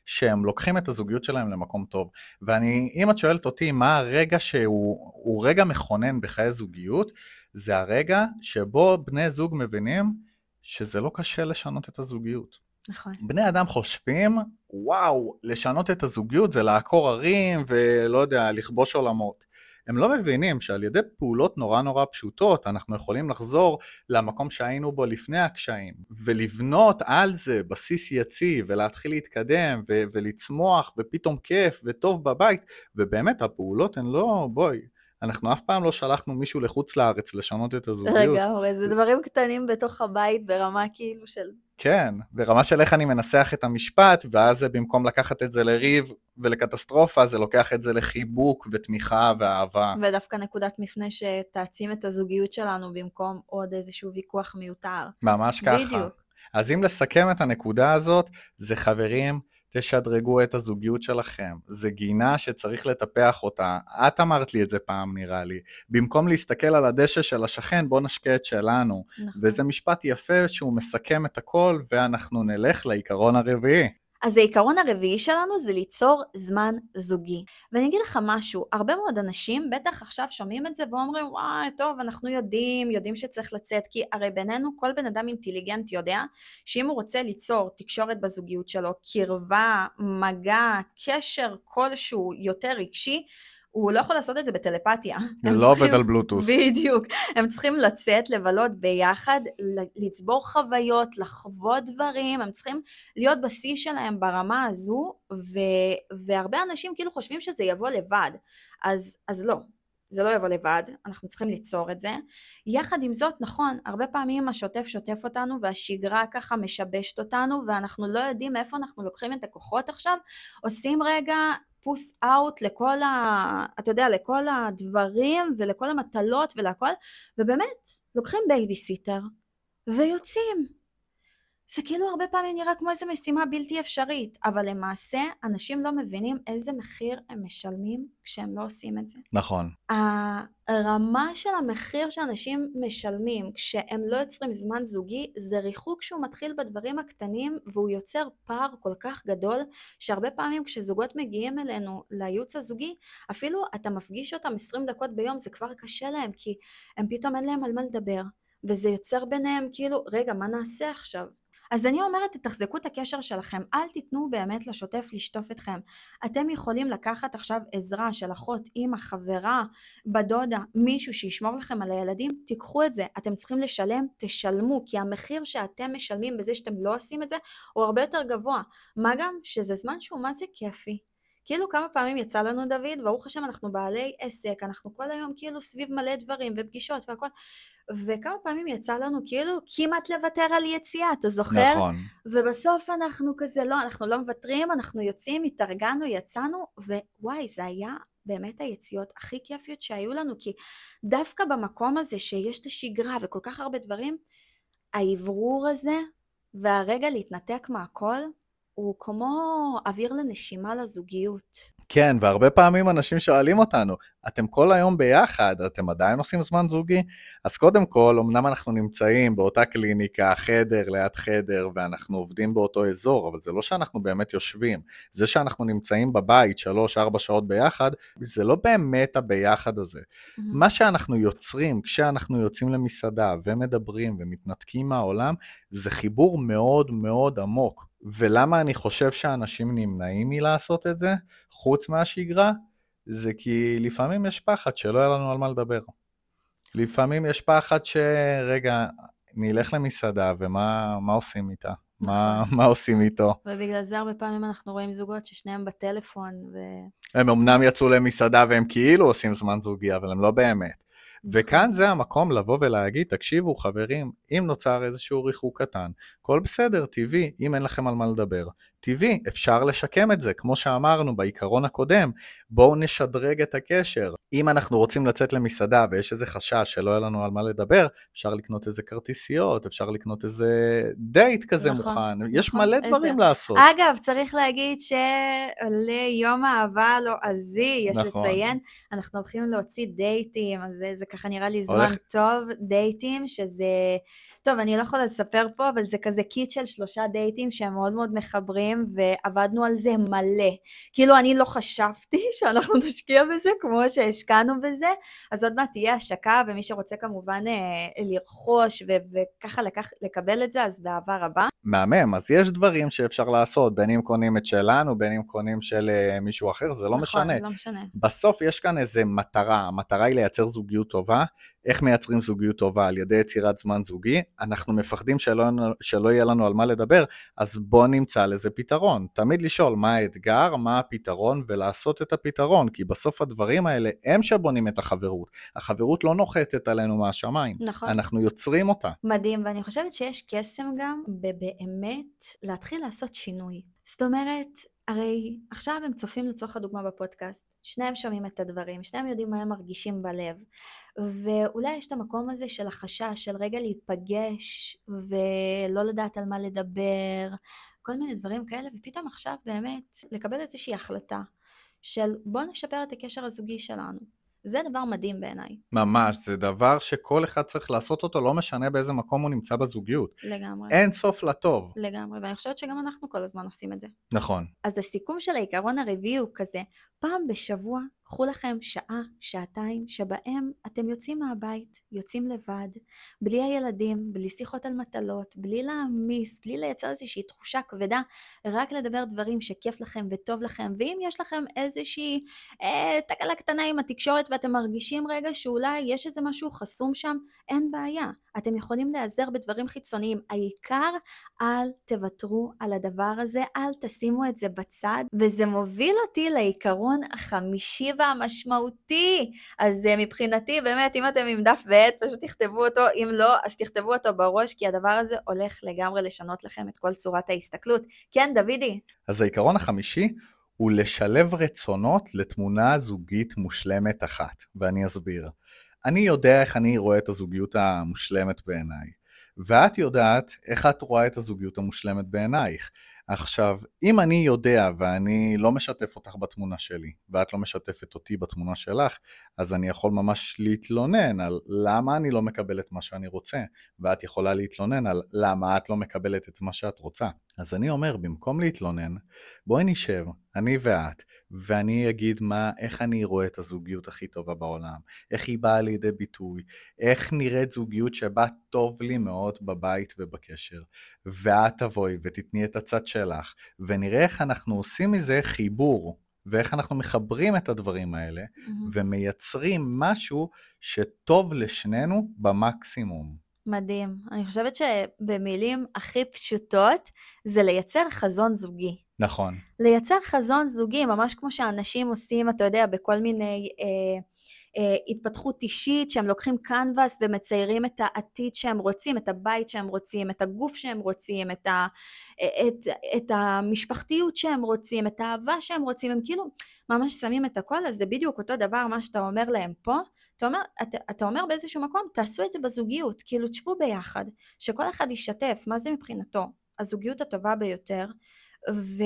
[0.06, 2.10] שהם לוקחים את הזוגיות שלהם למקום טוב.
[2.42, 7.12] ואני, אם את שואלת אותי מה הרגע שהוא הוא רגע מכונן בחיי זוגיות,
[7.54, 10.14] זה הרגע שבו בני זוג מבינים
[10.62, 12.58] שזה לא קשה לשנות את הזוגיות.
[12.90, 13.14] נכון.
[13.22, 14.38] בני אדם חושבים,
[14.70, 19.46] וואו, לשנות את הזוגיות זה לעקור הרים ולא יודע, לכבוש עולמות.
[19.88, 25.06] הם לא מבינים שעל ידי פעולות נורא נורא פשוטות אנחנו יכולים לחזור למקום שהיינו בו
[25.06, 25.94] לפני הקשיים
[26.26, 32.62] ולבנות על זה בסיס יציב ולהתחיל להתקדם ו- ולצמוח ופתאום כיף וטוב בבית
[32.96, 34.82] ובאמת הפעולות הן לא, בואי,
[35.22, 38.18] אנחנו אף פעם לא שלחנו מישהו לחוץ לארץ לשנות את הזוגיות.
[38.18, 41.50] לגמרי, זה דברים קטנים בתוך הבית ברמה כאילו של...
[41.78, 47.26] כן, ברמה של איך אני מנסח את המשפט, ואז במקום לקחת את זה לריב ולקטסטרופה,
[47.26, 49.96] זה לוקח את זה לחיבוק ותמיכה ואהבה.
[50.02, 55.08] ודווקא נקודת מפנה שתעצים את הזוגיות שלנו במקום עוד איזשהו ויכוח מיותר.
[55.24, 55.86] ממש ככה.
[55.86, 56.26] בדיוק.
[56.54, 59.40] אז אם לסכם את הנקודה הזאת, זה חברים,
[59.78, 61.56] תשדרגו את הזוגיות שלכם.
[61.68, 63.80] זה גינה שצריך לטפח אותה.
[64.08, 65.60] את אמרת לי את זה פעם, נראה לי.
[65.90, 69.06] במקום להסתכל על הדשא של השכן, בוא נשקה את שלנו.
[69.20, 69.42] נכון.
[69.42, 74.05] וזה משפט יפה שהוא מסכם את הכל, ואנחנו נלך לעיקרון הרביעי.
[74.26, 77.44] אז העיקרון הרביעי שלנו זה ליצור זמן זוגי.
[77.72, 82.00] ואני אגיד לך משהו, הרבה מאוד אנשים בטח עכשיו שומעים את זה ואומרים, וואי, טוב,
[82.00, 86.24] אנחנו יודעים, יודעים שצריך לצאת, כי הרי בינינו כל בן אדם אינטליגנט יודע
[86.66, 93.26] שאם הוא רוצה ליצור תקשורת בזוגיות שלו, קרבה, מגע, קשר כלשהו יותר רגשי,
[93.76, 95.18] הוא לא יכול לעשות את זה בטלפתיה.
[95.44, 96.46] לא עובד על בלוטוס.
[96.46, 97.06] בדיוק.
[97.36, 99.42] הם צריכים לצאת, לבלות ביחד,
[99.96, 102.82] לצבור חוויות, לחוות דברים, הם צריכים
[103.16, 108.32] להיות בשיא שלהם ברמה הזו, ו- והרבה אנשים כאילו חושבים שזה יבוא לבד.
[108.84, 109.56] אז, אז לא,
[110.10, 112.12] זה לא יבוא לבד, אנחנו צריכים ליצור את זה.
[112.68, 118.20] יחד עם זאת, נכון, הרבה פעמים השוטף שוטף אותנו והשגרה ככה משבשת אותנו ואנחנו לא
[118.20, 120.18] יודעים מאיפה אנחנו לוקחים את הכוחות עכשיו,
[120.64, 121.36] עושים רגע
[121.86, 123.66] פוס out לכל ה...
[123.80, 126.90] אתה יודע, לכל הדברים ולכל המטלות ולהכל,
[127.38, 129.20] ובאמת, לוקחים בייביסיטר
[129.90, 130.68] ויוצאים.
[131.76, 136.38] זה כאילו הרבה פעמים נראה כמו איזו משימה בלתי אפשרית, אבל למעשה אנשים לא מבינים
[136.48, 139.20] איזה מחיר הם משלמים כשהם לא עושים את זה.
[139.34, 139.70] נכון.
[140.68, 147.00] הרמה של המחיר שאנשים משלמים כשהם לא יוצרים זמן זוגי זה ריחוק שהוא מתחיל בדברים
[147.00, 149.60] הקטנים והוא יוצר פער כל כך גדול
[150.00, 152.96] שהרבה פעמים כשזוגות מגיעים אלינו לייעוץ הזוגי
[153.32, 156.56] אפילו אתה מפגיש אותם 20 דקות ביום זה כבר קשה להם כי
[156.98, 158.22] הם פתאום אין להם על מה לדבר
[158.64, 161.26] וזה יוצר ביניהם כאילו רגע מה נעשה עכשיו
[161.72, 165.80] אז אני אומרת, תתחזקו את הקשר שלכם, אל תיתנו באמת לשוטף לשטוף אתכם.
[166.26, 169.64] אתם יכולים לקחת עכשיו עזרה של אחות, אימא, חברה,
[170.06, 173.06] בדודה, מישהו שישמור לכם על הילדים, תיקחו את זה.
[173.18, 177.36] אתם צריכים לשלם, תשלמו, כי המחיר שאתם משלמים בזה שאתם לא עושים את זה,
[177.74, 178.62] הוא הרבה יותר גבוה.
[178.96, 180.98] מה גם שזה זמן שהוא מה זה כיפי.
[181.46, 185.62] כאילו כמה פעמים יצא לנו דוד, ברוך השם אנחנו בעלי עסק, אנחנו כל היום כאילו
[185.62, 187.28] סביב מלא דברים ופגישות והכל,
[187.92, 191.74] וכמה פעמים יצא לנו כאילו כמעט לוותר על יציאה, אתה זוכר?
[191.76, 191.96] נכון.
[192.26, 196.66] ובסוף אנחנו כזה, לא, אנחנו לא מוותרים, אנחנו יוצאים, התארגנו, יצאנו,
[197.20, 197.94] ווואי, זה היה
[198.26, 200.54] באמת היציאות הכי כיפיות שהיו לנו, כי
[201.04, 204.18] דווקא במקום הזה שיש את השגרה וכל כך הרבה דברים,
[204.94, 206.00] האוורור הזה
[206.54, 208.22] והרגע להתנתק מהכל,
[208.74, 209.30] הוא כמו
[209.88, 211.58] אוויר לנשימה לזוגיות.
[211.90, 213.96] כן, והרבה פעמים אנשים שואלים אותנו,
[214.28, 217.04] אתם כל היום ביחד, אתם עדיין עושים זמן זוגי?
[217.44, 223.30] אז קודם כל, אמנם אנחנו נמצאים באותה קליניקה, חדר ליד חדר, ואנחנו עובדים באותו אזור,
[223.30, 224.80] אבל זה לא שאנחנו באמת יושבים.
[225.12, 230.02] זה שאנחנו נמצאים בבית שלוש-ארבע שעות ביחד, זה לא באמת הביחד הזה.
[230.38, 235.36] מה שאנחנו יוצרים כשאנחנו יוצאים למסעדה ומדברים ומתנתקים מהעולם,
[235.72, 237.86] זה חיבור מאוד מאוד עמוק.
[238.20, 241.14] ולמה אני חושב שאנשים נמנעים מלעשות את זה,
[241.50, 242.52] חוץ מהשגרה?
[243.06, 245.80] זה כי לפעמים יש פחד שלא יהיה לנו על מה לדבר.
[246.76, 248.88] לפעמים יש פחד שרגע,
[249.36, 251.74] נלך למסעדה ומה מה עושים איתה?
[252.02, 253.34] מה, מה עושים איתו?
[253.46, 256.58] ובגלל זה הרבה פעמים אנחנו רואים זוגות ששניהם בטלפון, ו...
[257.20, 260.86] הם אמנם יצאו למסעדה והם כאילו עושים זמן זוגי, אבל הם לא באמת.
[261.32, 265.92] וכאן זה המקום לבוא ולהגיד, תקשיבו חברים, אם נוצר איזשהו ריחוק קטן,
[266.22, 268.48] הכל בסדר, טבעי, אם אין לכם על מה לדבר.
[268.86, 272.12] טבעי, אפשר לשקם את זה, כמו שאמרנו בעיקרון הקודם,
[272.50, 274.14] בואו נשדרג את הקשר.
[274.34, 278.34] אם אנחנו רוצים לצאת למסעדה ויש איזה חשש שלא יהיה לנו על מה לדבר, אפשר
[278.34, 282.88] לקנות איזה כרטיסיות, אפשר לקנות איזה דייט כזה נכון, מוכן, נכון, יש מלא איזה...
[282.88, 283.58] דברים לעשות.
[283.58, 288.22] אגב, צריך להגיד שליום האהבה הלועזי, יש נכון.
[288.26, 288.60] לציין,
[288.92, 291.98] אנחנו הולכים להוציא דייטים, אז זה, זה ככה נראה לי זמן הולך...
[292.12, 293.66] טוב, דייטים, שזה...
[294.46, 297.94] טוב, אני לא יכולה לספר פה, אבל זה כזה קיט של שלושה דייטים שהם מאוד
[297.94, 300.52] מאוד מחברים, ועבדנו על זה מלא.
[300.94, 304.88] כאילו, אני לא חשבתי שאנחנו נשקיע בזה כמו שהשקענו בזה,
[305.32, 310.64] אז עוד מעט תהיה השקה, ומי שרוצה כמובן אה, לרכוש וככה לקח, לקבל את זה,
[310.64, 311.48] אז באהבה רבה.
[311.66, 315.90] מהמם, אז יש דברים שאפשר לעשות, בין אם קונים את שלנו, בין אם קונים של
[315.90, 317.24] אה, מישהו אחר, זה לא נכון, משנה.
[317.24, 317.84] נכון, לא משנה.
[317.96, 321.26] בסוף יש כאן איזה מטרה, המטרה היא לייצר זוגיות טובה,
[321.66, 322.88] איך מייצרים זוגיות טובה?
[322.88, 324.22] על ידי יצירת זמן זוגי.
[324.42, 325.46] אנחנו מפחדים שלא,
[325.82, 327.04] שלא יהיה לנו על מה לדבר,
[327.38, 329.08] אז בואו נמצא לזה פתרון.
[329.14, 334.68] תמיד לשאול מה האתגר, מה הפתרון, ולעשות את הפתרון, כי בסוף הדברים האלה הם שבונים
[334.68, 335.30] את החברות.
[335.56, 337.58] החברות לא נוחתת עלינו מהשמיים.
[337.60, 337.90] נכון.
[337.90, 338.92] אנחנו יוצרים אותה.
[339.04, 341.04] מדהים, ואני חושבת שיש קסם גם
[341.56, 343.62] בבאמת להתחיל לעשות שינוי.
[343.86, 344.48] זאת אומרת,
[344.88, 349.50] הרי עכשיו הם צופים לצורך הדוגמה בפודקאסט, שניהם שומעים את הדברים, שניהם יודעים מה הם
[349.50, 350.44] מרגישים בלב,
[350.98, 357.30] ואולי יש את המקום הזה של החשש, של רגע להיפגש ולא לדעת על מה לדבר,
[357.82, 361.22] כל מיני דברים כאלה, ופתאום עכשיו באמת לקבל איזושהי החלטה
[361.82, 364.00] של בוא נשפר את הקשר הזוגי שלנו.
[364.46, 365.58] זה דבר מדהים בעיניי.
[365.72, 370.10] ממש, זה דבר שכל אחד צריך לעשות אותו, לא משנה באיזה מקום הוא נמצא בזוגיות.
[370.24, 370.70] לגמרי.
[370.72, 371.74] אין סוף לטוב.
[371.76, 373.88] לגמרי, ואני חושבת שגם אנחנו כל הזמן עושים את זה.
[374.14, 374.46] נכון.
[374.64, 376.62] אז הסיכום של העיקרון הרביעי הוא כזה,
[377.00, 382.68] פעם בשבוע קחו לכם שעה, שעתיים, שבהם אתם יוצאים מהבית, יוצאים לבד,
[383.22, 388.02] בלי הילדים, בלי שיחות על מטלות, בלי להעמיס, בלי לייצר איזושהי תחושה כבדה,
[388.48, 392.26] רק לדבר דברים שכיף לכם וטוב לכם, ואם יש לכם איזושהי
[392.62, 397.18] אה, תקלה קטנה עם התקשורת ואתם מרגישים רגע שאולי יש איזה משהו חסום שם,
[397.50, 398.12] אין בעיה.
[398.38, 400.22] אתם יכולים להיעזר בדברים חיצוניים.
[400.30, 400.92] העיקר,
[401.42, 407.92] אל תוותרו על הדבר הזה, אל תשימו את זה בצד, וזה מוביל אותי לעיקרון החמישי
[408.00, 409.32] והמשמעותי.
[409.60, 413.56] אז אה, מבחינתי, באמת, אם אתם עם דף ועט, פשוט תכתבו אותו, אם לא, אז
[413.56, 417.82] תכתבו אותו בראש, כי הדבר הזה הולך לגמרי לשנות לכם את כל צורת ההסתכלות.
[418.12, 418.80] כן, דוידי?
[419.08, 420.10] אז העיקרון החמישי
[420.58, 425.30] הוא לשלב רצונות לתמונה זוגית מושלמת אחת, ואני אסביר.
[425.86, 428.88] אני יודע איך אני רואה את הזוגיות המושלמת בעיניי,
[429.48, 432.70] ואת יודעת איך את רואה את הזוגיות המושלמת בעינייך.
[433.08, 438.56] עכשיו, אם אני יודע ואני לא משתף אותך בתמונה שלי, ואת לא משתפת אותי בתמונה
[438.56, 438.98] שלך,
[439.38, 443.44] אז אני יכול ממש להתלונן על למה אני לא מקבל את מה שאני רוצה,
[443.80, 447.10] ואת יכולה להתלונן על למה את לא מקבלת את מה שאת רוצה.
[447.38, 448.96] אז אני אומר, במקום להתלונן,
[449.48, 454.80] בואי נשב, אני ואת, ואני אגיד מה, איך אני רואה את הזוגיות הכי טובה בעולם,
[455.12, 456.44] איך היא באה לידי ביטוי,
[456.80, 460.62] איך נראית זוגיות שבה טוב לי מאוד בבית ובקשר,
[461.06, 467.36] ואת תבואי ותתני את הצד שלך, ונראה איך אנחנו עושים מזה חיבור, ואיך אנחנו מחברים
[467.36, 468.50] את הדברים האלה, mm-hmm.
[468.74, 473.25] ומייצרים משהו שטוב לשנינו במקסימום.
[473.46, 473.98] מדהים.
[474.12, 476.92] אני חושבת שבמילים הכי פשוטות,
[477.26, 478.78] זה לייצר חזון זוגי.
[479.00, 479.34] נכון.
[479.60, 484.00] לייצר חזון זוגי, ממש כמו שאנשים עושים, אתה יודע, בכל מיני אה,
[484.58, 490.10] אה, התפתחות אישית, שהם לוקחים קנבס ומציירים את העתיד שהם רוצים, את הבית שהם רוצים,
[490.10, 491.68] את הגוף שהם רוצים, את, ה,
[492.48, 496.24] את, את המשפחתיות שהם רוצים, את האהבה שהם רוצים, הם כאילו
[496.70, 499.78] ממש שמים את הכל, אז זה בדיוק אותו דבר מה שאתה אומר להם פה.
[500.18, 504.06] אתה אומר, אתה, אתה אומר באיזשהו מקום, תעשו את זה בזוגיות, כאילו תשבו ביחד,
[504.40, 506.26] שכל אחד ישתף, מה זה מבחינתו
[506.60, 507.86] הזוגיות הטובה ביותר,
[508.54, 508.84] ו,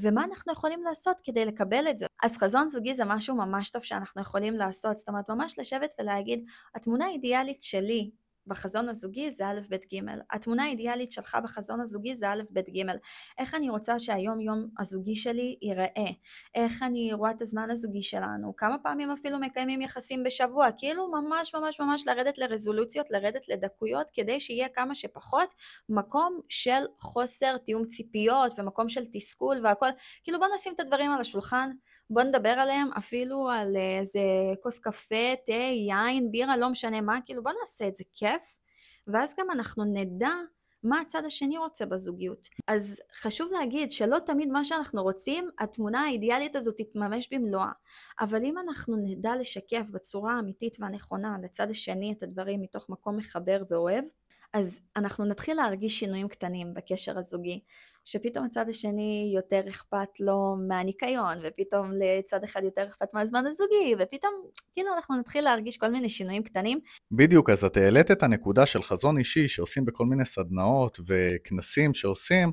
[0.00, 2.06] ומה אנחנו יכולים לעשות כדי לקבל את זה.
[2.22, 6.44] אז חזון זוגי זה משהו ממש טוב שאנחנו יכולים לעשות, זאת אומרת ממש לשבת ולהגיד,
[6.74, 8.10] התמונה האידיאלית שלי
[8.46, 9.98] בחזון הזוגי זה א', ב', ג'.
[10.30, 12.90] התמונה האידיאלית שלך בחזון הזוגי זה א', ב', ג'.
[13.38, 16.10] איך אני רוצה שהיום יום הזוגי שלי ייראה?
[16.54, 18.56] איך אני רואה את הזמן הזוגי שלנו?
[18.56, 20.68] כמה פעמים אפילו מקיימים יחסים בשבוע?
[20.76, 25.54] כאילו ממש ממש ממש לרדת לרזולוציות, לרדת לדקויות, כדי שיהיה כמה שפחות
[25.88, 29.88] מקום של חוסר תיאום ציפיות ומקום של תסכול והכל.
[30.24, 31.70] כאילו בוא נשים את הדברים על השולחן.
[32.12, 34.20] בוא נדבר עליהם אפילו על איזה
[34.62, 38.58] כוס קפה, תה, יין, בירה, לא משנה מה, כאילו בוא נעשה את זה כיף,
[39.06, 40.30] ואז גם אנחנו נדע
[40.82, 42.48] מה הצד השני רוצה בזוגיות.
[42.66, 47.72] אז חשוב להגיד שלא תמיד מה שאנחנו רוצים, התמונה האידיאלית הזאת תתממש במלואה.
[48.20, 53.62] אבל אם אנחנו נדע לשקף בצורה האמיתית והנכונה לצד השני את הדברים מתוך מקום מחבר
[53.70, 54.04] ואוהב,
[54.52, 57.60] אז אנחנו נתחיל להרגיש שינויים קטנים בקשר הזוגי,
[58.04, 64.32] שפתאום הצד השני יותר אכפת לו מהניקיון, ופתאום לצד אחד יותר אכפת מהזמן הזוגי, ופתאום
[64.72, 66.80] כאילו אנחנו נתחיל להרגיש כל מיני שינויים קטנים.
[67.10, 72.52] בדיוק, אז את העלית את הנקודה של חזון אישי שעושים בכל מיני סדנאות וכנסים שעושים,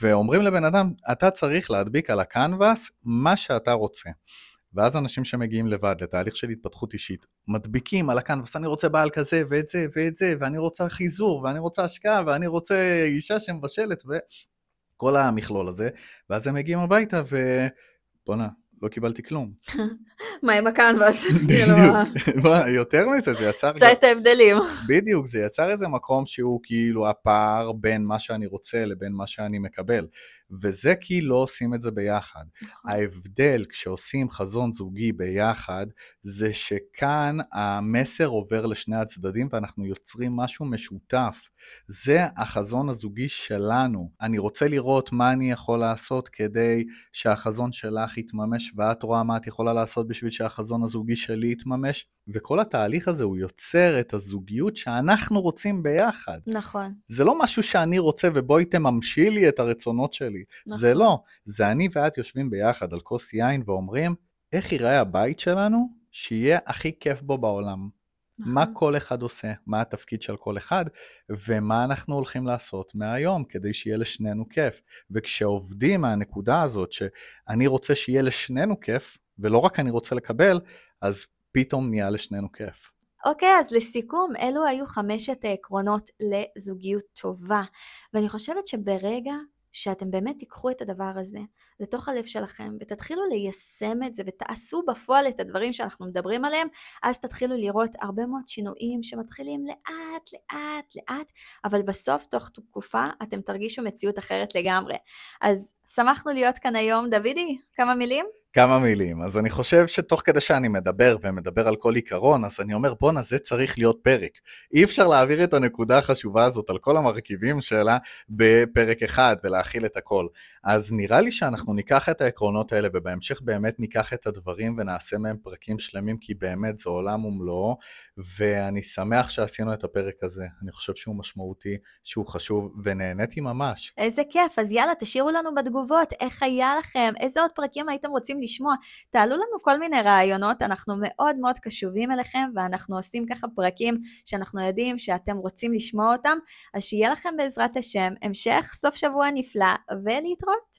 [0.00, 4.10] ואומרים לבן אדם, אתה צריך להדביק על הקנבס מה שאתה רוצה.
[4.74, 9.42] ואז אנשים שמגיעים לבד לתהליך של התפתחות אישית, מדביקים על הקנבס, אני רוצה בעל כזה
[9.48, 15.16] ואת זה ואת זה, ואני רוצה חיזור, ואני רוצה השקעה, ואני רוצה אישה שמבשלת, וכל
[15.16, 15.88] המכלול הזה,
[16.30, 18.48] ואז הם מגיעים הביתה ובואנה,
[18.82, 19.52] לא קיבלתי כלום.
[20.42, 21.26] מה עם הקנבס?
[21.44, 21.68] בדיוק,
[22.78, 23.72] יותר מזה, זה יצר...
[23.72, 24.56] קצת את ההבדלים.
[24.88, 29.58] בדיוק, זה יצר איזה מקום שהוא כאילו הפער בין מה שאני רוצה לבין מה שאני
[29.58, 30.06] מקבל.
[30.60, 32.44] וזה כי לא עושים את זה ביחד.
[32.62, 32.90] נכון.
[32.90, 35.86] ההבדל כשעושים חזון זוגי ביחד,
[36.22, 41.48] זה שכאן המסר עובר לשני הצדדים ואנחנו יוצרים משהו משותף.
[41.88, 44.10] זה החזון הזוגי שלנו.
[44.20, 49.46] אני רוצה לראות מה אני יכול לעשות כדי שהחזון שלך יתממש, ואת רואה מה את
[49.46, 55.40] יכולה לעשות בשביל שהחזון הזוגי שלי יתממש, וכל התהליך הזה הוא יוצר את הזוגיות שאנחנו
[55.40, 56.38] רוצים ביחד.
[56.46, 56.94] נכון.
[57.08, 60.44] זה לא משהו שאני רוצה ובואי תממשי לי את הרצונות שלי.
[60.66, 60.80] נכון.
[60.80, 61.18] זה לא.
[61.44, 64.14] זה אני ואת יושבים ביחד על כוס יין ואומרים,
[64.52, 68.01] איך ייראה הבית שלנו שיהיה הכי כיף בו בעולם.
[68.38, 68.52] נכון.
[68.54, 70.84] מה כל אחד עושה, מה התפקיד של כל אחד,
[71.48, 74.80] ומה אנחנו הולכים לעשות מהיום כדי שיהיה לשנינו כיף.
[75.10, 80.60] וכשעובדים מהנקודה הזאת שאני רוצה שיהיה לשנינו כיף, ולא רק אני רוצה לקבל,
[81.00, 82.92] אז פתאום נהיה לשנינו כיף.
[83.26, 87.62] אוקיי, okay, אז לסיכום, אלו היו חמשת העקרונות לזוגיות טובה.
[88.14, 89.34] ואני חושבת שברגע
[89.72, 91.38] שאתם באמת תיקחו את הדבר הזה
[91.80, 96.68] לתוך הלב שלכם ותתחילו ליישם את זה ותעשו בפועל את הדברים שאנחנו מדברים עליהם,
[97.02, 101.32] אז תתחילו לראות הרבה מאוד שינויים שמתחילים לאט לאט לאט,
[101.64, 104.94] אבל בסוף תוך תקופה אתם תרגישו מציאות אחרת לגמרי.
[105.40, 108.41] אז שמחנו להיות כאן היום, דוידי, כמה מילים?
[108.52, 109.22] כמה מילים.
[109.22, 113.22] אז אני חושב שתוך כדי שאני מדבר ומדבר על כל עיקרון, אז אני אומר, בואנה,
[113.22, 114.30] זה צריך להיות פרק.
[114.74, 119.96] אי אפשר להעביר את הנקודה החשובה הזאת על כל המרכיבים שלה בפרק אחד ולהכיל את
[119.96, 120.26] הכל.
[120.64, 125.36] אז נראה לי שאנחנו ניקח את העקרונות האלה ובהמשך באמת ניקח את הדברים ונעשה מהם
[125.42, 127.76] פרקים שלמים, כי באמת זה עולם ומלואו,
[128.38, 130.44] ואני שמח שעשינו את הפרק הזה.
[130.62, 133.92] אני חושב שהוא משמעותי, שהוא חשוב, ונהניתי ממש.
[133.98, 138.41] איזה כיף, אז יאללה, תשאירו לנו בתגובות איך היה לכם, איזה עוד פרקים הייתם רוצים
[138.42, 138.74] לשמוע.
[139.10, 144.66] תעלו לנו כל מיני רעיונות, אנחנו מאוד מאוד קשובים אליכם, ואנחנו עושים ככה פרקים שאנחנו
[144.66, 146.38] יודעים שאתם רוצים לשמוע אותם,
[146.74, 149.74] אז שיהיה לכם בעזרת השם המשך סוף שבוע נפלא,
[150.04, 150.71] ולהתראות.